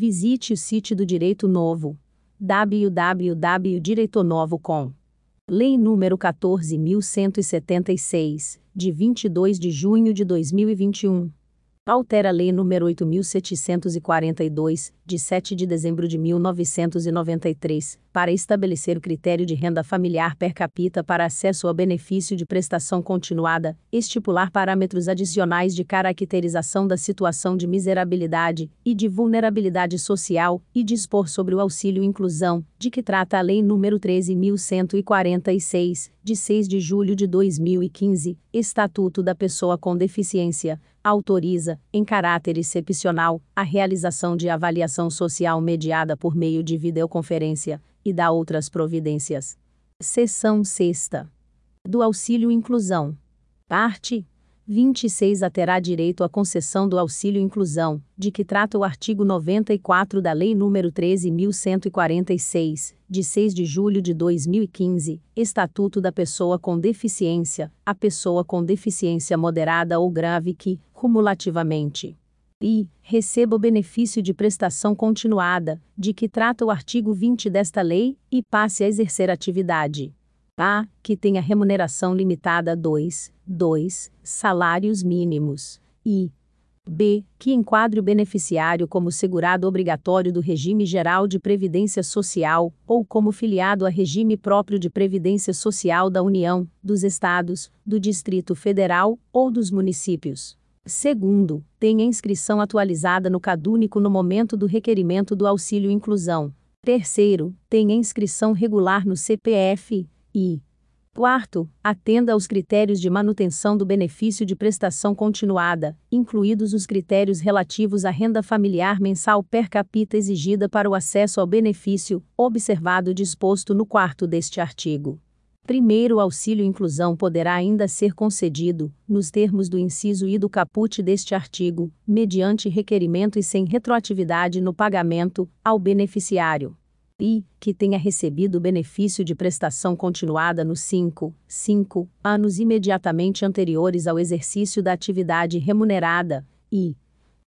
Visite 0.00 0.52
o 0.52 0.56
sítio 0.56 0.94
do 0.94 1.04
Direito 1.04 1.48
Novo. 1.48 1.98
www.direitonovo.com. 2.38 4.92
Lei 5.50 5.76
nº 5.76 6.16
14.176, 6.16 8.60
de 8.72 8.92
22 8.92 9.58
de 9.58 9.72
junho 9.72 10.14
de 10.14 10.24
2021 10.24 11.32
altera 11.92 12.28
a 12.28 12.32
Lei 12.32 12.52
nº 12.52 12.94
8.742, 12.94 14.92
de 15.06 15.18
7 15.18 15.54
de 15.54 15.66
dezembro 15.66 16.06
de 16.06 16.18
1993, 16.18 17.98
para 18.12 18.30
estabelecer 18.30 18.98
o 18.98 19.00
critério 19.00 19.46
de 19.46 19.54
renda 19.54 19.82
familiar 19.82 20.36
per 20.36 20.52
capita 20.52 21.02
para 21.02 21.24
acesso 21.24 21.66
ao 21.66 21.72
benefício 21.72 22.36
de 22.36 22.44
prestação 22.44 23.00
continuada, 23.00 23.74
estipular 23.90 24.50
parâmetros 24.50 25.08
adicionais 25.08 25.74
de 25.74 25.82
caracterização 25.82 26.86
da 26.86 26.98
situação 26.98 27.56
de 27.56 27.66
miserabilidade 27.66 28.70
e 28.84 28.94
de 28.94 29.08
vulnerabilidade 29.08 29.98
social 29.98 30.60
e 30.74 30.84
dispor 30.84 31.26
sobre 31.26 31.54
o 31.54 31.60
auxílio 31.60 32.04
inclusão, 32.04 32.62
de 32.78 32.90
que 32.90 33.02
trata 33.02 33.38
a 33.38 33.40
Lei 33.40 33.62
nº 33.62 33.98
13.146, 33.98 36.10
de 36.22 36.36
6 36.36 36.68
de 36.68 36.80
julho 36.80 37.16
de 37.16 37.26
2015, 37.26 38.36
Estatuto 38.58 39.22
da 39.22 39.34
Pessoa 39.34 39.78
com 39.78 39.96
Deficiência 39.96 40.80
autoriza, 41.02 41.80
em 41.92 42.04
caráter 42.04 42.58
excepcional, 42.58 43.40
a 43.54 43.62
realização 43.62 44.36
de 44.36 44.48
avaliação 44.48 45.08
social 45.08 45.60
mediada 45.60 46.16
por 46.16 46.34
meio 46.34 46.62
de 46.62 46.76
videoconferência 46.76 47.80
e 48.04 48.12
dá 48.12 48.30
outras 48.30 48.68
providências. 48.68 49.56
Seção 50.00 50.64
6. 50.64 51.10
Do 51.86 52.02
Auxílio 52.02 52.50
Inclusão. 52.50 53.16
Parte 53.68 54.26
26 54.70 55.42
a 55.42 55.48
terá 55.48 55.80
direito 55.80 56.22
à 56.22 56.28
concessão 56.28 56.86
do 56.86 56.98
auxílio 56.98 57.40
inclusão, 57.40 58.02
de 58.18 58.30
que 58.30 58.44
trata 58.44 58.76
o 58.76 58.84
artigo 58.84 59.24
94 59.24 60.20
da 60.20 60.34
Lei 60.34 60.54
nº 60.54 60.92
13.146, 60.92 62.94
de 63.08 63.24
6 63.24 63.54
de 63.54 63.64
julho 63.64 64.02
de 64.02 64.12
2015, 64.12 65.22
Estatuto 65.34 66.02
da 66.02 66.12
Pessoa 66.12 66.58
com 66.58 66.78
Deficiência, 66.78 67.72
a 67.86 67.94
pessoa 67.94 68.44
com 68.44 68.62
deficiência 68.62 69.38
moderada 69.38 69.98
ou 69.98 70.10
grave 70.10 70.52
que, 70.52 70.78
cumulativamente, 70.92 72.14
e 72.60 72.86
receba 73.00 73.56
o 73.56 73.58
benefício 73.58 74.20
de 74.20 74.34
prestação 74.34 74.94
continuada, 74.94 75.80
de 75.96 76.12
que 76.12 76.28
trata 76.28 76.66
o 76.66 76.70
artigo 76.70 77.14
20 77.14 77.48
desta 77.48 77.80
lei, 77.80 78.18
e 78.30 78.42
passe 78.42 78.84
a 78.84 78.86
exercer 78.86 79.30
atividade 79.30 80.12
a. 80.58 80.86
Que 81.02 81.16
tenha 81.16 81.40
remuneração 81.40 82.14
limitada 82.14 82.72
a 82.72 82.74
2, 82.74 83.32
2 83.46 84.10
salários 84.22 85.02
mínimos. 85.02 85.80
E 86.04 86.30
B. 86.88 87.22
Que 87.38 87.52
enquadre 87.52 88.00
o 88.00 88.02
beneficiário 88.02 88.88
como 88.88 89.12
segurado 89.12 89.66
obrigatório 89.68 90.32
do 90.32 90.40
regime 90.40 90.86
geral 90.86 91.26
de 91.26 91.38
previdência 91.38 92.02
social, 92.02 92.72
ou 92.86 93.04
como 93.04 93.30
filiado 93.30 93.84
a 93.84 93.90
regime 93.90 94.36
próprio 94.38 94.78
de 94.78 94.88
previdência 94.88 95.52
social 95.52 96.08
da 96.08 96.22
União, 96.22 96.66
dos 96.82 97.04
Estados, 97.04 97.70
do 97.84 98.00
Distrito 98.00 98.54
Federal 98.54 99.18
ou 99.30 99.50
dos 99.50 99.70
municípios. 99.70 100.56
Segundo, 100.86 101.62
tenha 101.78 102.02
inscrição 102.02 102.58
atualizada 102.62 103.28
no 103.28 103.38
Cadúnico 103.38 104.00
no 104.00 104.08
momento 104.08 104.56
do 104.56 104.64
requerimento 104.64 105.36
do 105.36 105.46
auxílio 105.46 105.90
inclusão. 105.90 106.50
Terceiro, 106.80 107.54
tenha 107.68 107.94
inscrição 107.94 108.52
regular 108.52 109.06
no 109.06 109.14
CPF, 109.14 110.08
e 110.38 110.62
Quarto, 111.14 111.68
atenda 111.82 112.32
aos 112.32 112.46
critérios 112.46 113.00
de 113.00 113.10
manutenção 113.10 113.76
do 113.76 113.84
benefício 113.84 114.46
de 114.46 114.54
prestação 114.54 115.16
continuada, 115.16 115.98
incluídos 116.12 116.72
os 116.72 116.86
critérios 116.86 117.40
relativos 117.40 118.04
à 118.04 118.10
renda 118.10 118.40
familiar 118.40 119.00
mensal 119.00 119.42
per 119.42 119.68
capita 119.68 120.16
exigida 120.16 120.68
para 120.68 120.88
o 120.88 120.94
acesso 120.94 121.40
ao 121.40 121.46
benefício, 121.46 122.22
observado 122.36 123.10
o 123.10 123.14
disposto 123.14 123.74
no 123.74 123.84
quarto 123.84 124.28
deste 124.28 124.60
artigo. 124.60 125.20
Primeiro, 125.66 126.16
o 126.16 126.20
auxílio 126.20 126.64
inclusão 126.64 127.16
poderá 127.16 127.54
ainda 127.54 127.88
ser 127.88 128.14
concedido, 128.14 128.94
nos 129.08 129.28
termos 129.28 129.68
do 129.68 129.76
inciso 129.76 130.28
I 130.28 130.38
do 130.38 130.48
caput 130.48 131.02
deste 131.02 131.34
artigo, 131.34 131.92
mediante 132.06 132.68
requerimento 132.68 133.40
e 133.40 133.42
sem 133.42 133.64
retroatividade 133.64 134.60
no 134.60 134.72
pagamento, 134.72 135.50
ao 135.64 135.80
beneficiário 135.80 136.76
e 137.20 137.44
que 137.58 137.74
tenha 137.74 137.98
recebido 137.98 138.56
o 138.56 138.60
benefício 138.60 139.24
de 139.24 139.34
prestação 139.34 139.96
continuada 139.96 140.64
nos 140.64 140.80
5, 140.82 141.34
5 141.46 142.08
anos 142.22 142.58
imediatamente 142.58 143.44
anteriores 143.44 144.06
ao 144.06 144.18
exercício 144.18 144.82
da 144.82 144.92
atividade 144.92 145.58
remunerada, 145.58 146.46
e 146.70 146.96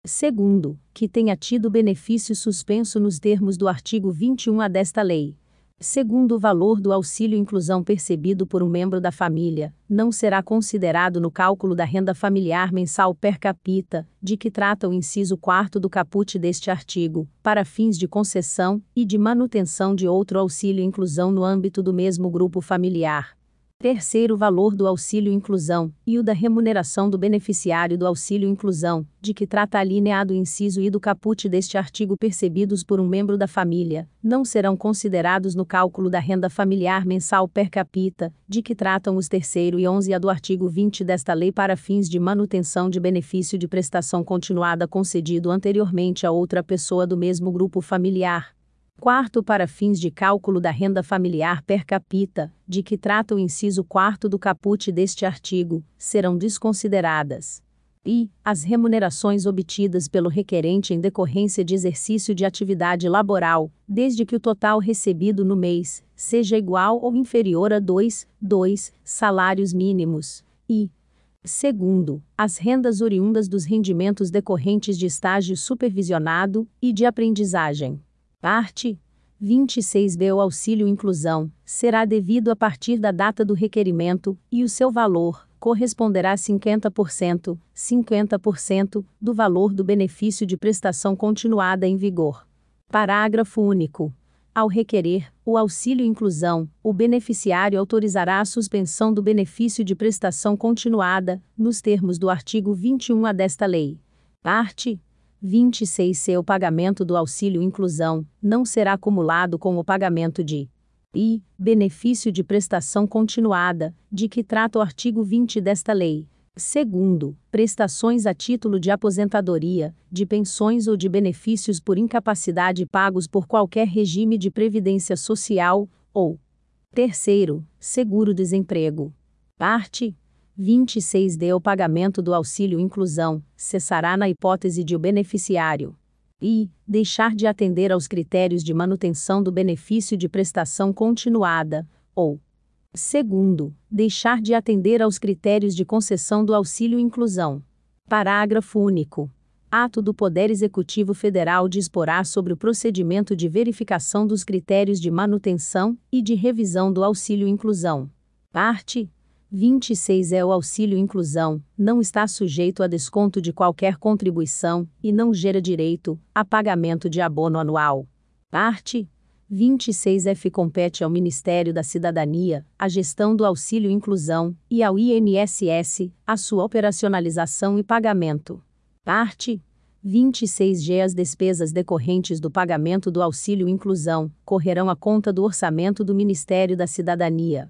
segundo, 0.06 0.80
que 0.94 1.08
tenha 1.08 1.36
tido 1.38 1.70
benefício 1.70 2.36
suspenso 2.36 3.00
nos 3.00 3.20
termos 3.20 3.58
do 3.58 3.68
artigo 3.68 4.14
21A 4.14 4.68
desta 4.68 5.02
lei 5.02 5.38
segundo 5.82 6.36
o 6.36 6.40
valor 6.40 6.80
do 6.80 6.94
auxílio 6.94 7.38
inclusão 7.38 7.84
percebido 7.84 8.46
por 8.46 8.62
um 8.62 8.70
membro 8.70 9.02
da 9.02 9.12
família, 9.12 9.74
não 9.90 10.12
será 10.12 10.44
considerado 10.44 11.20
no 11.20 11.32
cálculo 11.32 11.76
da 11.76 11.84
renda 11.84 12.14
familiar 12.14 12.72
mensal 12.72 13.16
per 13.16 13.40
capita, 13.40 14.08
de 14.22 14.38
que 14.38 14.52
trata 14.52 14.88
o 14.88 14.94
inciso 14.94 15.36
4 15.36 15.80
do 15.80 15.90
caput 15.90 16.38
deste 16.38 16.70
artigo, 16.70 17.28
para 17.42 17.66
fins 17.66 17.98
de 17.98 18.08
concessão 18.08 18.82
e 18.96 19.04
de 19.04 19.18
manutenção 19.18 19.96
de 19.96 20.08
outro 20.08 20.40
auxílio 20.40 20.84
inclusão 20.84 21.32
no 21.32 21.44
âmbito 21.44 21.82
do 21.82 21.92
mesmo 21.92 22.30
grupo 22.30 22.62
familiar. 22.62 23.41
Terceiro, 23.82 24.38
valor 24.38 24.76
do 24.76 24.86
auxílio 24.86 25.34
inclusão 25.34 25.92
e 26.06 26.20
o 26.20 26.24
da 26.24 26.34
remuneração 26.34 27.10
do 27.10 27.18
beneficiário 27.18 27.98
do 27.98 28.06
auxílio 28.06 28.48
inclusão, 28.48 29.04
de 29.20 29.34
que 29.34 29.48
trata 29.48 29.80
a 29.80 29.84
linha 29.84 30.24
do 30.24 30.36
inciso 30.36 30.80
e 30.80 30.88
do 30.88 31.00
caput 31.00 31.50
deste 31.50 31.80
artigo 31.80 32.16
percebidos 32.16 32.84
por 32.84 33.00
um 33.00 33.08
membro 33.08 33.40
da 33.40 33.48
família, 33.48 34.08
não 34.22 34.46
serão 34.46 34.78
considerados 34.78 35.56
no 35.56 35.66
cálculo 35.66 36.12
da 36.12 36.20
renda 36.20 36.48
familiar 36.48 37.08
mensal 37.08 37.48
per 37.48 37.72
capita, 37.72 38.32
de 38.48 38.62
que 38.62 38.76
tratam 38.76 39.16
os 39.16 39.28
terceiro 39.28 39.80
e 39.80 39.88
11 39.88 40.14
a 40.14 40.20
do 40.20 40.30
artigo 40.30 40.70
20 40.70 41.04
desta 41.04 41.34
lei 41.34 41.52
para 41.52 41.76
fins 41.76 42.08
de 42.08 42.20
manutenção 42.20 42.88
de 42.88 43.00
benefício 43.00 43.58
de 43.58 43.68
prestação 43.68 44.24
continuada 44.24 44.88
concedido 44.88 45.50
anteriormente 45.50 46.24
a 46.24 46.30
outra 46.30 46.62
pessoa 46.62 47.08
do 47.08 47.18
mesmo 47.18 47.52
grupo 47.52 47.82
familiar 47.82 48.54
Quarto, 49.02 49.42
para 49.42 49.66
fins 49.66 50.00
de 50.00 50.12
cálculo 50.12 50.62
da 50.62 50.70
renda 50.70 51.02
familiar 51.02 51.64
per 51.64 51.88
capita, 51.88 52.54
de 52.68 52.84
que 52.84 52.96
trata 52.96 53.34
o 53.34 53.40
inciso 53.40 53.84
4 53.84 54.30
do 54.30 54.38
caput 54.38 54.92
deste 54.92 55.26
artigo, 55.26 55.84
serão 55.98 56.38
desconsideradas. 56.38 57.64
E 58.06 58.30
as 58.46 58.62
remunerações 58.62 59.48
obtidas 59.48 60.08
pelo 60.08 60.30
requerente 60.30 60.94
em 60.94 61.00
decorrência 61.00 61.66
de 61.66 61.74
exercício 61.74 62.36
de 62.36 62.46
atividade 62.46 63.10
laboral, 63.10 63.72
desde 63.88 64.24
que 64.24 64.36
o 64.36 64.40
total 64.40 64.78
recebido 64.78 65.44
no 65.44 65.56
mês 65.56 66.04
seja 66.16 66.56
igual 66.56 67.00
ou 67.02 67.16
inferior 67.16 67.74
a 67.74 67.80
2, 67.80 68.28
2 68.40 68.94
salários 69.04 69.74
mínimos. 69.74 70.44
E 70.70 70.92
Segundo, 71.44 72.22
as 72.38 72.58
rendas 72.58 73.02
oriundas 73.02 73.48
dos 73.48 73.66
rendimentos 73.66 74.30
decorrentes 74.30 74.96
de 74.96 75.08
estágio 75.08 75.58
supervisionado 75.58 76.68
e 76.80 76.94
de 76.94 77.04
aprendizagem. 77.04 78.00
Parte 78.42 79.00
26b. 79.40 80.36
O 80.36 80.42
auxílio 80.42 80.88
inclusão 80.88 81.52
será 81.64 82.06
devido 82.06 82.50
a 82.50 82.56
partir 82.56 82.98
da 82.98 83.12
data 83.12 83.46
do 83.46 83.54
requerimento 83.54 84.36
e 84.52 84.64
o 84.64 84.70
seu 84.70 84.92
valor 84.92 85.48
corresponderá 85.60 86.32
a 86.32 86.36
50%, 86.36 87.56
50% 87.76 89.06
do 89.22 89.32
valor 89.32 89.72
do 89.72 89.84
benefício 89.84 90.44
de 90.44 90.58
prestação 90.58 91.16
continuada 91.16 91.88
em 91.88 91.96
vigor. 91.96 92.48
Parágrafo 92.88 93.62
único. 93.62 94.12
Ao 94.56 94.68
requerer 94.68 95.32
o 95.46 95.56
auxílio 95.56 96.04
inclusão, 96.04 96.68
o 96.82 96.92
beneficiário 96.92 97.78
autorizará 97.78 98.40
a 98.40 98.46
suspensão 98.46 99.14
do 99.14 99.22
benefício 99.22 99.84
de 99.84 99.96
prestação 99.96 100.58
continuada, 100.58 101.40
nos 101.56 101.80
termos 101.80 102.18
do 102.18 102.28
artigo 102.28 102.76
21A 102.76 103.34
desta 103.34 103.68
lei. 103.68 104.00
Parte 104.42 105.00
26C 105.44 106.38
o 106.38 106.44
pagamento 106.44 107.04
do 107.04 107.18
auxílio 107.18 107.62
inclusão 107.62 108.26
não 108.42 108.64
será 108.64 108.94
acumulado 108.94 109.58
com 109.58 109.78
o 109.78 109.84
pagamento 109.84 110.44
de 110.44 110.70
I, 111.14 111.42
benefício 111.58 112.32
de 112.32 112.44
prestação 112.44 113.06
continuada, 113.06 113.94
de 114.12 114.30
que 114.30 114.44
trata 114.44 114.80
o 114.80 114.82
artigo 114.82 115.24
20 115.24 115.60
desta 115.60 115.92
lei. 115.92 116.28
Segundo, 116.56 117.36
prestações 117.50 118.26
a 118.26 118.34
título 118.34 118.80
de 118.80 118.92
aposentadoria, 118.92 119.96
de 120.12 120.26
pensões 120.26 120.88
ou 120.88 120.96
de 120.96 121.10
benefícios 121.10 121.80
por 121.80 121.98
incapacidade 121.98 122.86
pagos 122.86 123.28
por 123.28 123.48
qualquer 123.48 123.88
regime 123.88 124.38
de 124.38 124.52
previdência 124.52 125.18
social, 125.18 125.90
ou 126.14 126.40
terceiro, 126.94 127.66
seguro-desemprego. 127.80 129.14
Parte 129.58 130.16
26D. 130.60 131.56
O 131.56 131.62
pagamento 131.62 132.22
do 132.22 132.34
auxílio 132.34 132.80
inclusão 132.80 133.44
cessará 133.56 134.16
na 134.16 134.30
hipótese 134.30 134.84
de 134.84 134.96
o 134.96 135.00
beneficiário 135.00 135.96
e 136.42 136.70
deixar 136.88 137.36
de 137.36 137.46
atender 137.46 137.92
aos 137.92 138.08
critérios 138.08 138.64
de 138.64 138.74
manutenção 138.74 139.44
do 139.44 139.52
benefício 139.52 140.18
de 140.18 140.28
prestação 140.28 140.92
continuada, 140.92 141.88
ou 142.16 142.40
segundo, 142.94 143.74
deixar 143.90 144.42
de 144.42 144.54
atender 144.54 145.02
aos 145.02 145.20
critérios 145.20 145.76
de 145.76 145.86
concessão 145.86 146.44
do 146.44 146.56
auxílio 146.56 147.00
inclusão. 147.00 147.64
Parágrafo 148.10 148.80
único. 148.80 149.30
Ato 149.70 150.02
do 150.02 150.14
Poder 150.14 150.50
Executivo 150.50 151.14
Federal 151.14 151.70
disporá 151.70 152.26
sobre 152.26 152.52
o 152.52 152.58
procedimento 152.58 153.36
de 153.36 153.48
verificação 153.48 154.28
dos 154.28 154.44
critérios 154.44 155.00
de 155.00 155.10
manutenção 155.10 155.98
e 156.12 156.22
de 156.22 156.34
revisão 156.34 156.92
do 156.92 157.06
auxílio 157.06 157.48
inclusão. 157.48 158.10
Parte 158.52 159.10
26 159.54 160.32
é 160.32 160.46
o 160.46 160.52
auxílio 160.54 160.98
inclusão, 160.98 161.62
não 161.78 162.00
está 162.00 162.26
sujeito 162.26 162.82
a 162.82 162.88
desconto 162.88 163.42
de 163.42 163.52
qualquer 163.52 163.98
contribuição 163.98 164.88
e 165.04 165.12
não 165.12 165.34
gera 165.34 165.62
direito 165.62 166.18
a 166.34 166.46
pagamento 166.46 167.10
de 167.10 167.20
abono 167.20 167.60
anual. 167.60 168.08
Parte 168.50 169.10
26F 169.52 170.50
compete 170.50 171.04
ao 171.04 171.10
Ministério 171.10 171.74
da 171.74 171.84
Cidadania 171.84 172.66
a 172.80 172.88
gestão 172.88 173.36
do 173.36 173.44
auxílio 173.44 173.92
inclusão 173.92 174.56
e 174.70 174.82
ao 174.82 174.98
INSS 174.98 176.10
a 176.26 176.38
sua 176.38 176.64
operacionalização 176.64 177.78
e 177.78 177.84
pagamento. 177.84 178.64
Parte 179.04 179.62
26G 180.06 181.04
As 181.04 181.14
despesas 181.14 181.74
decorrentes 181.74 182.40
do 182.40 182.50
pagamento 182.50 183.12
do 183.12 183.22
auxílio 183.22 183.68
inclusão 183.68 184.32
correrão 184.46 184.90
à 184.90 184.96
conta 184.96 185.34
do 185.34 185.44
orçamento 185.44 186.06
do 186.06 186.16
Ministério 186.16 186.78
da 186.78 186.88
Cidadania. 186.88 187.70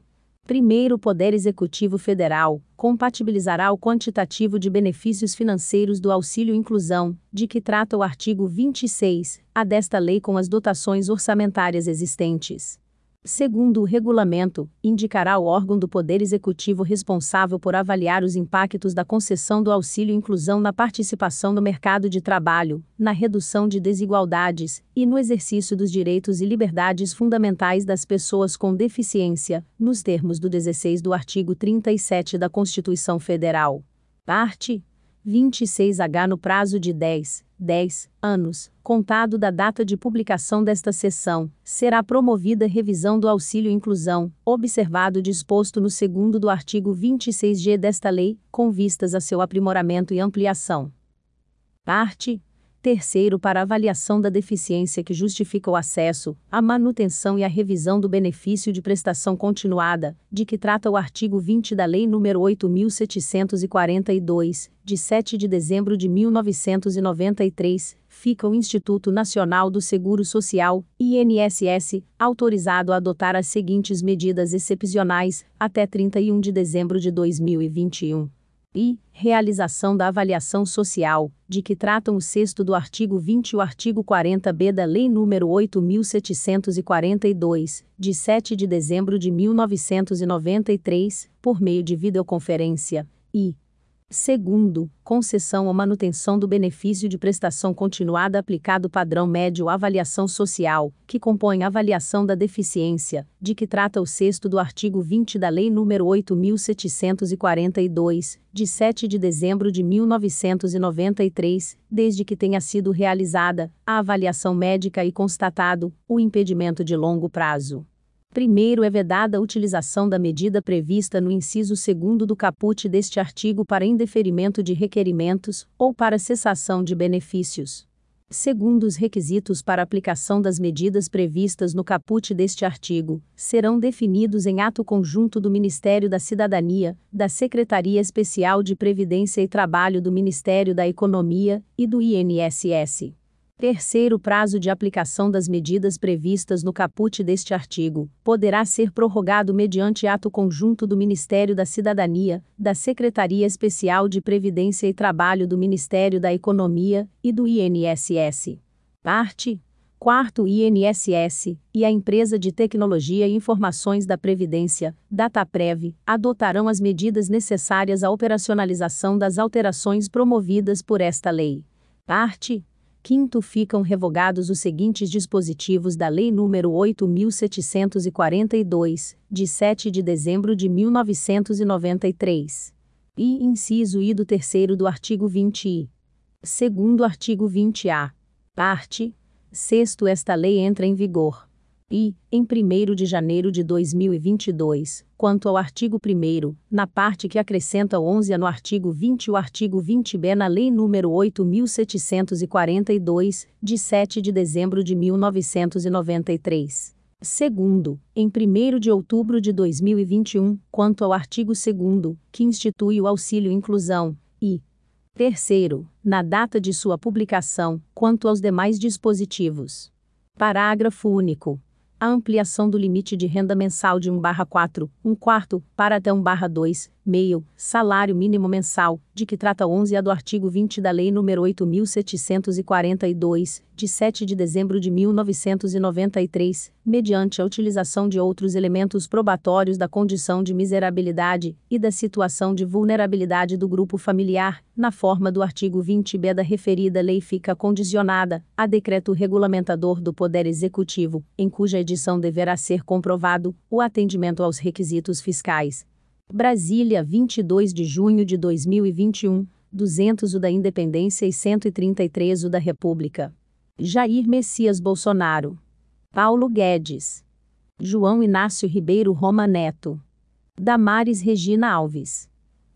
Primeiro, 0.51 0.95
o 0.95 0.99
Poder 0.99 1.33
Executivo 1.33 1.97
Federal 1.97 2.61
compatibilizará 2.75 3.71
o 3.71 3.77
quantitativo 3.77 4.59
de 4.59 4.69
benefícios 4.69 5.33
financeiros 5.33 5.97
do 5.97 6.11
auxílio 6.11 6.53
inclusão, 6.53 7.17
de 7.31 7.47
que 7.47 7.61
trata 7.61 7.95
o 7.95 8.03
artigo 8.03 8.45
26, 8.47 9.39
a 9.55 9.63
desta 9.63 9.97
lei 9.97 10.19
com 10.19 10.37
as 10.37 10.49
dotações 10.49 11.07
orçamentárias 11.07 11.87
existentes. 11.87 12.77
Segundo 13.23 13.81
o 13.81 13.83
regulamento, 13.83 14.67
indicará 14.83 15.37
o 15.37 15.45
órgão 15.45 15.77
do 15.77 15.87
Poder 15.87 16.23
Executivo 16.23 16.81
responsável 16.81 17.59
por 17.59 17.75
avaliar 17.75 18.23
os 18.23 18.35
impactos 18.35 18.95
da 18.95 19.05
concessão 19.05 19.61
do 19.61 19.71
auxílio 19.71 20.15
inclusão 20.15 20.59
na 20.59 20.73
participação 20.73 21.53
no 21.53 21.61
mercado 21.61 22.09
de 22.09 22.19
trabalho, 22.19 22.83
na 22.97 23.11
redução 23.11 23.67
de 23.67 23.79
desigualdades 23.79 24.83
e 24.95 25.05
no 25.05 25.19
exercício 25.19 25.77
dos 25.77 25.91
direitos 25.91 26.41
e 26.41 26.47
liberdades 26.47 27.13
fundamentais 27.13 27.85
das 27.85 28.05
pessoas 28.05 28.57
com 28.57 28.75
deficiência, 28.75 29.63
nos 29.77 30.01
termos 30.01 30.39
do 30.39 30.49
16 30.49 30.99
do 30.99 31.13
artigo 31.13 31.53
37 31.53 32.39
da 32.39 32.49
Constituição 32.49 33.19
Federal. 33.19 33.83
Parte 34.25 34.83
26H 35.25 36.27
no 36.27 36.37
prazo 36.37 36.79
de 36.79 36.91
10, 36.91 37.45
10 37.59 38.09
anos, 38.21 38.71
contado 38.81 39.37
da 39.37 39.51
data 39.51 39.85
de 39.85 39.95
publicação 39.95 40.63
desta 40.63 40.91
seção, 40.91 41.51
será 41.63 42.01
promovida 42.01 42.65
revisão 42.65 43.19
do 43.19 43.27
auxílio 43.27 43.71
inclusão, 43.71 44.33
observado 44.43 45.19
o 45.19 45.21
disposto 45.21 45.79
no 45.79 45.89
segundo 45.89 46.39
do 46.39 46.49
artigo 46.49 46.95
26G 46.95 47.77
desta 47.77 48.09
lei, 48.09 48.39
com 48.51 48.71
vistas 48.71 49.13
a 49.13 49.19
seu 49.19 49.41
aprimoramento 49.41 50.13
e 50.13 50.19
ampliação. 50.19 50.91
Parte 51.83 52.41
Terceiro, 52.81 53.37
para 53.37 53.61
avaliação 53.61 54.19
da 54.19 54.27
deficiência 54.27 55.03
que 55.03 55.13
justifica 55.13 55.69
o 55.69 55.75
acesso, 55.75 56.35
a 56.51 56.63
manutenção 56.63 57.37
e 57.37 57.43
a 57.43 57.47
revisão 57.47 57.99
do 57.99 58.09
benefício 58.09 58.73
de 58.73 58.81
prestação 58.81 59.37
continuada, 59.37 60.17
de 60.31 60.45
que 60.45 60.57
trata 60.57 60.89
o 60.89 60.97
artigo 60.97 61.37
20 61.37 61.75
da 61.75 61.85
Lei 61.85 62.07
nº 62.07 62.57
8.742, 62.57 64.71
de 64.83 64.97
7 64.97 65.37
de 65.37 65.47
dezembro 65.47 65.95
de 65.95 66.09
1993, 66.09 67.95
fica 68.07 68.49
o 68.49 68.55
Instituto 68.55 69.11
Nacional 69.11 69.69
do 69.69 69.79
Seguro 69.79 70.25
Social, 70.25 70.83
INSS, 70.99 72.01
autorizado 72.17 72.91
a 72.91 72.95
adotar 72.95 73.35
as 73.35 73.45
seguintes 73.45 74.01
medidas 74.01 74.53
excepcionais, 74.53 75.45
até 75.59 75.85
31 75.85 76.39
de 76.39 76.51
dezembro 76.51 76.99
de 76.99 77.11
2021 77.11 78.40
e 78.73 78.97
realização 79.11 79.97
da 79.97 80.07
avaliação 80.07 80.65
social, 80.65 81.31
de 81.47 81.61
que 81.61 81.75
tratam 81.75 82.15
o 82.15 82.21
sexto 82.21 82.63
do 82.63 82.73
artigo 82.73 83.19
20 83.19 83.51
e 83.51 83.55
o 83.57 83.61
artigo 83.61 84.03
40b 84.03 84.71
da 84.71 84.85
Lei 84.85 85.07
nº 85.07 85.41
8.742, 85.41 87.83
de 87.99 88.13
7 88.13 88.55
de 88.55 88.65
dezembro 88.65 89.19
de 89.19 89.29
1993, 89.29 91.29
por 91.41 91.59
meio 91.59 91.83
de 91.83 91.93
videoconferência, 91.95 93.05
e 93.33 93.55
Segundo, 94.13 94.91
concessão 95.05 95.67
ou 95.67 95.73
manutenção 95.73 96.37
do 96.37 96.45
benefício 96.45 97.07
de 97.07 97.17
prestação 97.17 97.73
continuada 97.73 98.37
aplicado 98.37 98.89
padrão 98.89 99.25
médio 99.25 99.69
avaliação 99.69 100.27
social, 100.27 100.93
que 101.07 101.17
compõe 101.17 101.63
a 101.63 101.67
avaliação 101.67 102.25
da 102.25 102.35
deficiência, 102.35 103.25
de 103.39 103.55
que 103.55 103.65
trata 103.65 104.01
o 104.01 104.05
sexto 104.05 104.49
do 104.49 104.59
artigo 104.59 105.01
20 105.01 105.39
da 105.39 105.47
Lei 105.47 105.69
nº 105.69 106.01
8.742, 106.01 108.37
de 108.51 108.67
7 108.67 109.07
de 109.07 109.17
dezembro 109.17 109.71
de 109.71 109.81
1993, 109.81 111.77
desde 111.89 112.25
que 112.25 112.35
tenha 112.35 112.59
sido 112.59 112.91
realizada 112.91 113.71
a 113.85 113.99
avaliação 113.99 114.53
médica 114.53 115.05
e 115.05 115.11
constatado 115.13 115.93
o 116.05 116.19
impedimento 116.19 116.83
de 116.83 116.97
longo 116.97 117.29
prazo. 117.29 117.85
Primeiro 118.33 118.81
é 118.81 118.89
vedada 118.89 119.37
a 119.37 119.41
utilização 119.41 120.07
da 120.07 120.17
medida 120.17 120.61
prevista 120.61 121.19
no 121.19 121.29
inciso 121.29 121.73
2 121.73 122.25
do 122.25 122.33
caput 122.33 122.87
deste 122.87 123.19
artigo 123.19 123.65
para 123.65 123.85
indeferimento 123.85 124.63
de 124.63 124.71
requerimentos 124.71 125.67
ou 125.77 125.93
para 125.93 126.17
cessação 126.17 126.81
de 126.81 126.95
benefícios. 126.95 127.85
Segundo 128.29 128.85
os 128.85 128.95
requisitos 128.95 129.61
para 129.61 129.81
aplicação 129.83 130.41
das 130.41 130.57
medidas 130.57 131.09
previstas 131.09 131.73
no 131.73 131.83
caput 131.83 132.33
deste 132.33 132.63
artigo, 132.63 133.21
serão 133.35 133.77
definidos 133.77 134.45
em 134.45 134.61
ato 134.61 134.85
conjunto 134.85 135.37
do 135.37 135.51
Ministério 135.51 136.09
da 136.09 136.17
Cidadania, 136.17 136.97
da 137.11 137.27
Secretaria 137.27 137.99
Especial 137.99 138.63
de 138.63 138.77
Previdência 138.77 139.41
e 139.41 139.47
Trabalho 139.49 140.01
do 140.01 140.09
Ministério 140.09 140.73
da 140.73 140.87
Economia 140.87 141.61
e 141.77 141.85
do 141.85 142.01
INSS. 142.01 143.11
Terceiro 143.61 144.17
prazo 144.17 144.59
de 144.59 144.71
aplicação 144.71 145.29
das 145.29 145.47
medidas 145.47 145.95
previstas 145.95 146.63
no 146.63 146.73
caput 146.73 147.23
deste 147.23 147.53
artigo 147.53 148.09
poderá 148.23 148.65
ser 148.65 148.91
prorrogado 148.91 149.53
mediante 149.53 150.07
ato 150.07 150.31
conjunto 150.31 150.87
do 150.87 150.97
Ministério 150.97 151.55
da 151.55 151.63
Cidadania, 151.63 152.43
da 152.57 152.73
Secretaria 152.73 153.45
Especial 153.45 154.09
de 154.09 154.19
Previdência 154.19 154.87
e 154.87 154.93
Trabalho 154.95 155.47
do 155.47 155.59
Ministério 155.59 156.19
da 156.19 156.33
Economia 156.33 157.07
e 157.23 157.31
do 157.31 157.47
INSS. 157.47 158.57
Parte 159.03 159.61
Quarto 159.99 160.47
INSS 160.47 161.55
e 161.71 161.85
a 161.85 161.91
empresa 161.91 162.39
de 162.39 162.51
tecnologia 162.51 163.27
e 163.27 163.35
informações 163.35 164.07
da 164.07 164.17
Previdência, 164.17 164.97
Dataprev, 165.07 165.93
adotarão 166.03 166.67
as 166.67 166.79
medidas 166.79 167.29
necessárias 167.29 168.03
à 168.03 168.09
operacionalização 168.09 169.19
das 169.19 169.37
alterações 169.37 170.09
promovidas 170.09 170.81
por 170.81 170.99
esta 170.99 171.29
lei. 171.29 171.63
Parte 172.07 172.65
Quinto, 173.03 173.41
ficam 173.41 173.81
revogados 173.81 174.47
os 174.49 174.59
seguintes 174.59 175.09
dispositivos 175.09 175.95
da 175.95 176.07
Lei 176.07 176.31
nº 176.31 176.67
8.742, 176.67 179.17
de 179.29 179.47
7 179.47 179.89
de 179.89 180.03
dezembro 180.03 180.55
de 180.55 180.69
1993. 180.69 182.71
E 183.17 183.43
inciso 183.43 183.99
I 184.01 184.13
do 184.13 184.23
terceiro 184.25 184.77
do 184.77 184.87
artigo 184.87 185.27
20 185.27 185.89
Segundo 186.43 187.03
artigo 187.03 187.49
20-A. 187.49 188.13
Parte. 188.55 189.13
Sexto, 189.51 190.07
esta 190.07 190.33
lei 190.33 190.59
entra 190.59 190.85
em 190.85 190.95
vigor 190.95 191.50
e, 191.91 192.15
em 192.31 192.43
1 192.43 192.47
de 192.95 193.05
janeiro 193.05 193.51
de 193.51 193.61
2022, 193.65 195.05
quanto 195.17 195.49
ao 195.49 195.57
artigo 195.57 195.99
1, 196.03 196.55
na 196.71 196.87
parte 196.87 197.27
que 197.27 197.37
acrescenta 197.37 197.99
o 197.99 198.07
11 198.07 198.37
no 198.37 198.45
artigo 198.45 198.93
20 198.93 199.25
e 199.25 199.31
o 199.31 199.35
artigo 199.35 199.83
20b 199.83 200.33
na 200.33 200.47
Lei 200.47 200.71
nº 200.71 201.09
8.742, 201.09 203.45
de 203.61 203.77
7 203.77 204.21
de 204.21 204.31
dezembro 204.31 204.81
de 204.81 204.95
1993. 204.95 206.95
Segundo, 207.21 207.99
em 208.15 208.27
1 208.27 208.79
de 208.79 208.89
outubro 208.89 209.41
de 209.41 209.51
2021, 209.51 210.57
quanto 210.71 211.03
ao 211.03 211.11
artigo 211.11 211.51
2 211.51 212.15
que 212.31 212.45
institui 212.45 213.01
o 213.01 213.07
auxílio 213.07 213.51
inclusão, 213.51 214.15
e, 214.41 214.61
terceiro, 215.13 215.85
na 216.01 216.23
data 216.23 216.57
de 216.59 216.73
sua 216.73 216.97
publicação, 216.97 217.81
quanto 217.93 218.29
aos 218.29 218.39
demais 218.39 218.79
dispositivos. 218.79 219.91
Parágrafo 220.37 221.09
único 221.09 221.59
a 222.01 222.07
ampliação 222.07 222.67
do 222.67 222.79
limite 222.79 223.15
de 223.15 223.27
renda 223.27 223.53
mensal 223.53 223.99
de 223.99 224.09
1/4, 224.09 224.89
1 225.05 225.13
quarto, 225.15 225.63
para 225.75 225.97
até 225.97 226.11
1/2, 226.11 226.89
meio, 227.05 227.45
salário 227.55 228.15
mínimo 228.15 228.47
mensal, 228.47 228.99
de 229.13 229.25
que 229.25 229.35
trata 229.35 229.67
11 229.67 229.95
a 229.95 230.01
do 230.01 230.11
artigo 230.11 230.49
20 230.49 230.79
da 230.79 230.91
Lei 230.91 231.11
nº 231.11 231.55
8.742, 231.55 233.63
de 233.75 233.87
7 233.87 234.25
de 234.25 234.35
dezembro 234.35 234.79
de 234.79 234.91
1993, 234.91 236.71
mediante 236.85 237.41
a 237.41 237.45
utilização 237.45 238.07
de 238.07 238.19
outros 238.19 238.53
elementos 238.53 239.07
probatórios 239.07 239.77
da 239.77 239.87
condição 239.87 240.43
de 240.43 240.53
miserabilidade 240.53 241.57
e 241.69 241.79
da 241.79 241.89
situação 241.89 242.53
de 242.53 242.63
vulnerabilidade 242.63 243.57
do 243.57 243.67
grupo 243.67 243.97
familiar, 243.97 244.63
na 244.75 244.91
forma 244.91 245.31
do 245.31 245.41
artigo 245.41 245.83
20b 245.83 246.33
da 246.33 246.43
referida 246.43 247.01
lei 247.01 247.19
fica 247.19 247.55
condicionada 247.55 248.43
a 248.55 248.67
decreto 248.67 249.13
regulamentador 249.13 249.99
do 249.99 250.13
Poder 250.13 250.45
Executivo, 250.45 251.25
em 251.37 251.49
cuja 251.49 251.79
edição 251.79 252.19
deverá 252.19 252.55
ser 252.55 252.83
comprovado 252.83 253.55
o 253.69 253.81
atendimento 253.81 254.43
aos 254.43 254.59
requisitos 254.59 255.19
fiscais. 255.19 255.89
Brasília, 256.33 257.03
22 257.03 257.73
de 257.73 257.83
junho 257.83 258.23
de 258.23 258.37
2021 258.37 259.45
200 259.69 260.33
o 260.33 260.39
da 260.39 260.49
Independência 260.49 261.25
e 261.25 261.33
133 261.33 262.45
o 262.45 262.49
da 262.49 262.57
República. 262.57 263.35
Jair 263.77 264.25
Messias 264.29 264.79
Bolsonaro. 264.79 265.59
Paulo 266.09 266.47
Guedes. 266.47 267.21
João 267.81 268.23
Inácio 268.23 268.65
Ribeiro 268.65 269.11
Roma 269.11 269.45
Neto. 269.45 270.01
Damares 270.57 271.19
Regina 271.19 271.69
Alves. 271.69 272.29